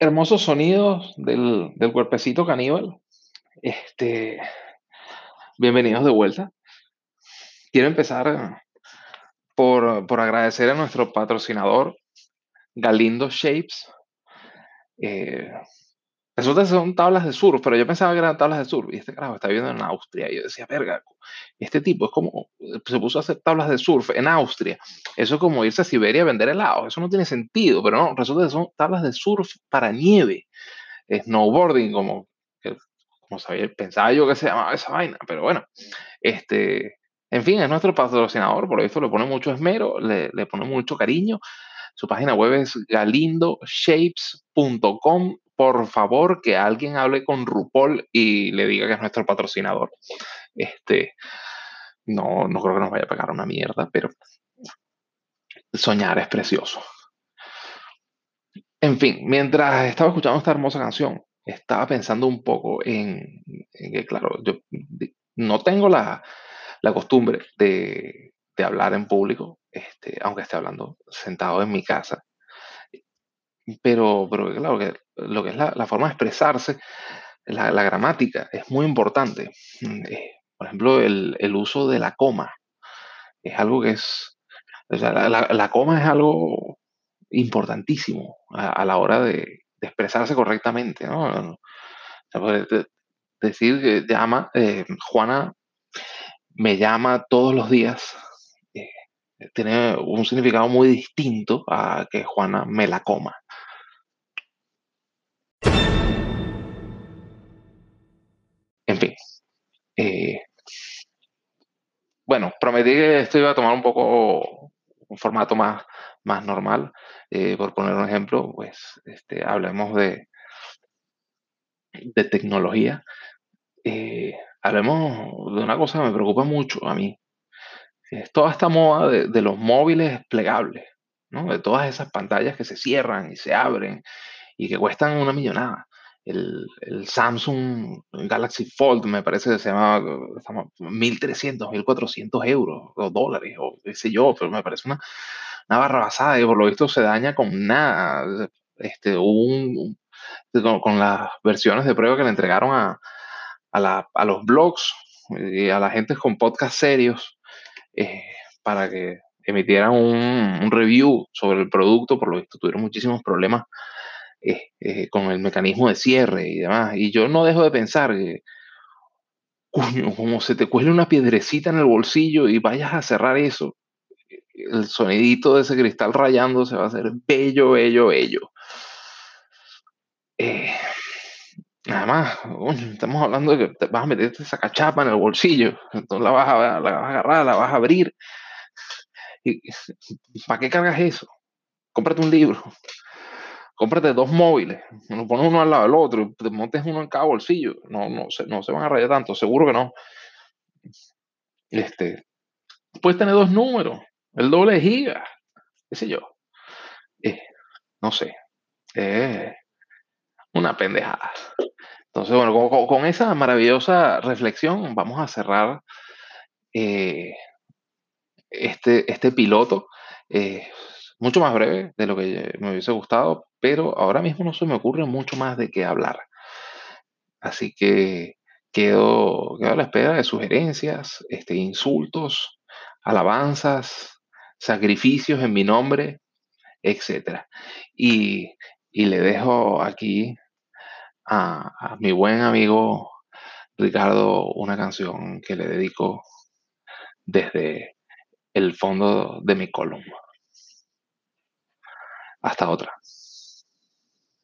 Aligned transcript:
hermosos 0.00 0.42
sonidos 0.42 1.12
del, 1.18 1.72
del 1.76 1.92
cuerpecito 1.92 2.46
caníbal. 2.46 2.96
Este, 3.60 4.40
bienvenidos 5.58 6.04
de 6.04 6.10
vuelta. 6.10 6.52
Quiero 7.70 7.86
empezar 7.86 8.62
por, 9.54 10.06
por 10.06 10.20
agradecer 10.20 10.70
a 10.70 10.74
nuestro 10.74 11.12
patrocinador, 11.12 11.98
Galindo 12.74 13.28
Shapes. 13.28 13.92
Eh, 15.02 15.52
Resulta 16.40 16.62
que 16.62 16.68
son 16.68 16.94
tablas 16.94 17.26
de 17.26 17.34
surf, 17.34 17.60
pero 17.62 17.76
yo 17.76 17.86
pensaba 17.86 18.14
que 18.14 18.18
eran 18.18 18.38
tablas 18.38 18.60
de 18.60 18.64
surf. 18.64 18.88
Y 18.90 18.96
este 18.96 19.14
carajo 19.14 19.34
está 19.34 19.48
viviendo 19.48 19.72
en 19.72 19.82
Austria. 19.82 20.32
Y 20.32 20.36
yo 20.36 20.44
decía, 20.44 20.64
verga, 20.66 21.02
este 21.58 21.82
tipo 21.82 22.06
es 22.06 22.10
como, 22.10 22.48
se 22.58 22.98
puso 22.98 23.18
a 23.18 23.20
hacer 23.20 23.42
tablas 23.44 23.68
de 23.68 23.76
surf 23.76 24.08
en 24.08 24.26
Austria. 24.26 24.78
Eso 25.18 25.34
es 25.34 25.40
como 25.40 25.66
irse 25.66 25.82
a 25.82 25.84
Siberia 25.84 26.22
a 26.22 26.24
vender 26.24 26.48
helados. 26.48 26.86
Eso 26.86 27.02
no 27.02 27.10
tiene 27.10 27.26
sentido, 27.26 27.82
pero 27.82 27.98
no, 27.98 28.14
resulta 28.16 28.44
que 28.44 28.50
son 28.50 28.68
tablas 28.74 29.02
de 29.02 29.12
surf 29.12 29.50
para 29.68 29.92
nieve. 29.92 30.46
Snowboarding, 31.10 31.92
como, 31.92 32.26
como 33.28 33.38
sabía, 33.38 33.70
pensaba 33.76 34.10
yo 34.14 34.26
que 34.26 34.34
se 34.34 34.46
llamaba 34.46 34.72
esa 34.72 34.92
vaina. 34.92 35.18
Pero 35.26 35.42
bueno, 35.42 35.62
este, 36.22 36.94
en 37.30 37.44
fin, 37.44 37.60
es 37.60 37.68
nuestro 37.68 37.94
patrocinador. 37.94 38.66
Por 38.66 38.80
eso 38.80 38.98
le 38.98 39.10
pone 39.10 39.26
mucho 39.26 39.52
esmero, 39.52 40.00
le, 40.00 40.30
le 40.32 40.46
pone 40.46 40.64
mucho 40.64 40.96
cariño. 40.96 41.38
Su 41.94 42.08
página 42.08 42.32
web 42.32 42.54
es 42.54 42.78
galindoshapes.com 42.88 45.36
por 45.60 45.86
favor 45.88 46.40
que 46.40 46.56
alguien 46.56 46.96
hable 46.96 47.22
con 47.22 47.44
RuPaul 47.44 48.08
y 48.10 48.50
le 48.52 48.66
diga 48.66 48.86
que 48.86 48.94
es 48.94 49.00
nuestro 49.00 49.26
patrocinador. 49.26 49.92
Este, 50.54 51.12
no, 52.06 52.48
no 52.48 52.62
creo 52.62 52.76
que 52.76 52.80
nos 52.80 52.90
vaya 52.90 53.04
a 53.04 53.08
pegar 53.08 53.30
una 53.30 53.44
mierda, 53.44 53.90
pero 53.92 54.08
soñar 55.70 56.18
es 56.18 56.28
precioso. 56.28 56.82
En 58.80 58.98
fin, 58.98 59.18
mientras 59.24 59.84
estaba 59.84 60.08
escuchando 60.08 60.38
esta 60.38 60.52
hermosa 60.52 60.78
canción, 60.78 61.22
estaba 61.44 61.86
pensando 61.86 62.26
un 62.26 62.42
poco 62.42 62.82
en, 62.82 63.44
que, 63.70 64.06
claro, 64.06 64.42
yo 64.42 64.60
no 65.36 65.60
tengo 65.60 65.90
la, 65.90 66.22
costumbre 66.94 67.40
de, 67.58 68.32
hablar 68.64 68.94
en 68.94 69.06
público, 69.06 69.58
este, 69.70 70.16
aunque 70.22 70.40
esté 70.40 70.56
hablando 70.56 70.96
sentado 71.10 71.62
en 71.62 71.70
mi 71.70 71.84
casa. 71.84 72.24
Pero, 73.82 74.28
pero 74.30 74.54
claro, 74.54 74.78
que 74.78 74.94
lo 75.16 75.42
que 75.42 75.50
es 75.50 75.56
la, 75.56 75.86
forma 75.86 76.06
de 76.06 76.12
expresarse, 76.12 76.78
la, 77.46 77.82
gramática, 77.82 78.48
es 78.52 78.70
muy 78.70 78.86
importante. 78.86 79.50
Mm, 79.80 80.06
eh, 80.06 80.32
por 80.56 80.66
ejemplo, 80.66 81.00
el, 81.00 81.56
uso 81.56 81.88
de 81.88 81.98
la 81.98 82.12
coma 82.12 82.52
es 83.42 83.58
algo 83.58 83.80
que 83.80 83.90
es, 83.90 84.38
la, 84.88 85.70
coma 85.72 86.00
es 86.00 86.06
algo 86.06 86.78
importantísimo 87.30 88.36
a, 88.50 88.84
la 88.84 88.98
hora 88.98 89.20
de, 89.20 89.60
expresarse 89.80 90.34
correctamente, 90.34 91.06
¿no? 91.06 91.56
decir 93.40 93.80
que 93.80 94.04
llama, 94.06 94.50
eh, 94.54 94.84
Juana 95.08 95.54
me 96.54 96.76
llama 96.76 97.24
todos 97.28 97.54
los 97.54 97.70
días, 97.70 98.14
eh, 98.74 98.90
tiene 99.54 99.96
un 99.96 100.24
significado 100.24 100.68
muy 100.68 100.88
distinto 100.88 101.64
a 101.66 102.06
que 102.10 102.24
Juana 102.24 102.64
me 102.66 102.86
la 102.86 103.00
coma. 103.00 103.34
Eh, 109.96 110.40
bueno, 112.26 112.52
prometí 112.60 112.90
que 112.90 113.20
esto 113.20 113.38
iba 113.38 113.50
a 113.50 113.54
tomar 113.54 113.74
un 113.74 113.82
poco 113.82 114.72
un 115.08 115.18
formato 115.18 115.56
más, 115.56 115.84
más 116.24 116.44
normal. 116.44 116.92
Eh, 117.30 117.56
por 117.56 117.74
poner 117.74 117.94
un 117.94 118.08
ejemplo, 118.08 118.52
pues 118.54 119.00
este, 119.04 119.44
hablemos 119.44 119.94
de, 119.94 120.28
de 121.92 122.24
tecnología. 122.24 123.04
Eh, 123.84 124.34
hablemos 124.62 125.54
de 125.56 125.62
una 125.62 125.76
cosa 125.76 125.98
que 125.98 126.06
me 126.06 126.14
preocupa 126.14 126.44
mucho 126.44 126.86
a 126.86 126.94
mí. 126.94 127.18
Es 128.10 128.32
toda 128.32 128.52
esta 128.52 128.68
moda 128.68 129.08
de, 129.08 129.28
de 129.28 129.42
los 129.42 129.56
móviles 129.56 130.20
plegables, 130.28 130.84
¿no? 131.30 131.52
de 131.52 131.58
todas 131.60 131.88
esas 131.88 132.10
pantallas 132.10 132.56
que 132.56 132.64
se 132.64 132.76
cierran 132.76 133.32
y 133.32 133.36
se 133.36 133.54
abren 133.54 134.02
y 134.56 134.68
que 134.68 134.78
cuestan 134.78 135.16
una 135.18 135.32
millonada 135.32 135.86
el, 136.24 137.06
Samsung 137.06 138.02
Galaxy 138.12 138.64
Fold, 138.64 139.06
me 139.06 139.22
parece 139.22 139.50
que 139.50 139.58
se 139.58 139.70
llamaba 139.70 140.00
1.300, 140.00 141.58
1.400 141.58 142.46
euros 142.46 142.92
o 142.94 143.10
dólares 143.10 143.56
o 143.58 143.78
qué 143.82 143.94
sé 143.94 144.10
yo, 144.10 144.34
pero 144.38 144.50
me 144.50 144.62
parece 144.62 144.88
una, 144.88 145.00
una 145.68 145.78
barrabasada 145.78 146.40
y 146.40 146.44
por 146.44 146.58
lo 146.58 146.66
visto 146.66 146.88
se 146.88 147.02
daña 147.02 147.34
con 147.34 147.66
nada. 147.66 148.48
Este, 148.76 149.16
un, 149.16 149.96
con, 150.82 150.98
las 150.98 151.30
versiones 151.44 151.84
de 151.84 151.94
prueba 151.94 152.16
que 152.16 152.24
le 152.24 152.30
entregaron 152.30 152.72
a, 152.72 153.00
a, 153.72 154.24
los 154.24 154.44
blogs 154.44 154.92
y 155.30 155.68
a 155.70 155.78
la 155.78 155.90
gente 155.90 156.16
con 156.16 156.38
podcast 156.38 156.74
serios 156.74 157.38
eh, 157.94 158.24
para 158.62 158.88
que 158.88 159.18
emitieran 159.44 159.90
un, 159.90 160.60
un, 160.62 160.70
review 160.70 161.26
sobre 161.32 161.60
el 161.60 161.68
producto, 161.68 162.18
por 162.18 162.30
lo 162.30 162.36
visto 162.38 162.58
tuvieron 162.58 162.82
muchísimos 162.82 163.22
problemas 163.22 163.64
con 165.10 165.30
el 165.30 165.38
mecanismo 165.38 165.88
de 165.88 165.94
cierre 165.94 166.48
y 166.48 166.58
demás. 166.60 166.94
Y 166.96 167.12
yo 167.12 167.28
no 167.28 167.44
dejo 167.44 167.62
de 167.62 167.70
pensar 167.70 168.16
que, 168.16 168.42
como 170.16 170.40
se 170.40 170.54
te 170.54 170.66
cuele 170.66 170.90
una 170.90 171.08
piedrecita 171.08 171.70
en 171.70 171.78
el 171.78 171.84
bolsillo 171.84 172.48
y 172.48 172.58
vayas 172.58 172.92
a 172.94 173.02
cerrar 173.02 173.36
eso, 173.36 173.76
el 174.54 174.86
sonidito 174.86 175.54
de 175.54 175.62
ese 175.62 175.76
cristal 175.76 176.12
rayando 176.12 176.66
se 176.66 176.76
va 176.76 176.84
a 176.84 176.86
hacer 176.86 177.12
bello, 177.26 177.72
bello, 177.72 178.08
bello. 178.08 178.52
Eh, 180.38 180.74
nada 181.86 182.06
más, 182.06 182.38
estamos 182.92 183.22
hablando 183.22 183.56
de 183.56 183.68
que 183.68 183.74
te 183.74 183.86
vas 183.86 184.04
a 184.04 184.06
meterte 184.06 184.42
esa 184.42 184.58
cachapa 184.58 185.02
en 185.02 185.08
el 185.08 185.16
bolsillo, 185.16 185.78
entonces 185.92 186.24
la 186.24 186.30
vas 186.30 186.48
a, 186.48 186.80
la 186.80 186.80
vas 186.80 186.92
a 186.92 187.08
agarrar, 187.08 187.46
la 187.46 187.56
vas 187.56 187.72
a 187.72 187.76
abrir. 187.76 188.14
¿Y, 189.44 189.60
¿Para 190.46 190.60
qué 190.60 190.70
cargas 190.70 190.98
eso? 190.98 191.26
Cómprate 191.92 192.22
un 192.22 192.30
libro 192.30 192.62
cómprate 193.80 194.12
dos 194.12 194.30
móviles, 194.30 194.78
uno 195.08 195.26
pones 195.26 195.48
uno 195.48 195.62
al 195.62 195.70
lado 195.70 195.84
del 195.84 195.94
otro, 195.94 196.34
te 196.36 196.50
montes 196.50 196.84
uno 196.84 197.00
en 197.00 197.08
cada 197.08 197.24
bolsillo. 197.24 197.76
No, 197.88 198.10
no, 198.10 198.26
se, 198.28 198.44
no 198.44 198.62
se 198.62 198.72
van 198.72 198.82
a 198.82 198.90
rayar 198.90 199.08
tanto, 199.08 199.34
seguro 199.34 199.64
que 199.64 199.72
no. 199.72 199.94
Este, 201.70 202.26
puedes 203.00 203.18
tener 203.18 203.32
dos 203.32 203.50
números, 203.50 203.98
el 204.34 204.50
doble 204.50 204.74
de 204.74 204.80
giga, 204.82 205.24
qué 205.88 205.96
sé 205.96 206.08
yo. 206.08 206.18
Eh, 207.22 207.40
no 208.02 208.12
sé. 208.12 208.36
Eh, 208.94 209.50
una 210.52 210.76
pendejada. 210.76 211.30
Entonces, 212.04 212.36
bueno, 212.36 212.86
con, 212.86 213.06
esa 213.06 213.34
maravillosa 213.34 214.20
reflexión 214.20 214.94
vamos 214.94 215.18
a 215.18 215.26
cerrar 215.26 215.80
eh, 216.74 217.34
este, 218.50 219.10
este 219.10 219.32
piloto 219.32 219.86
mucho 221.20 221.40
más 221.40 221.54
breve 221.54 221.92
de 221.96 222.06
lo 222.06 222.16
que 222.16 222.54
hubiese 222.80 222.92
gustado, 222.92 223.46
pero 223.60 223.96
ahora 223.98 224.22
mismo 224.22 224.44
no 224.44 224.52
se 224.52 224.66
me 224.66 224.74
ocurre 224.74 225.04
mucho 225.04 225.36
más 225.36 225.56
de 225.56 225.70
qué 225.70 225.84
hablar. 225.84 226.20
Así 227.40 227.72
que 227.74 228.34
quedo, 228.72 229.56
a 229.62 229.74
la 229.74 229.84
espera 229.84 230.14
de 230.14 230.24
sugerencias, 230.24 231.24
este, 231.28 231.54
insultos, 231.54 232.60
alabanzas, 233.02 234.20
sacrificios 234.58 235.42
en 235.42 235.52
mi 235.52 235.64
nombre, 235.64 236.20
etc. 236.82 237.42
Y, 237.94 238.54
le 238.92 239.20
dejo 239.20 239.82
aquí 239.82 240.36
a, 241.26 241.72
a 241.78 241.96
mi 242.00 242.12
buen 242.12 242.40
amigo 242.40 243.10
Ricardo 243.78 244.52
una 244.52 244.76
canción 244.76 245.40
que 245.40 245.56
le 245.56 245.66
dedico 245.66 246.22
desde 247.24 247.96
el 248.52 248.74
fondo 248.74 249.40
de 249.42 249.54
mi 249.54 249.70
columna. 249.70 250.19
Hasta 252.42 252.68
otra. 252.68 252.92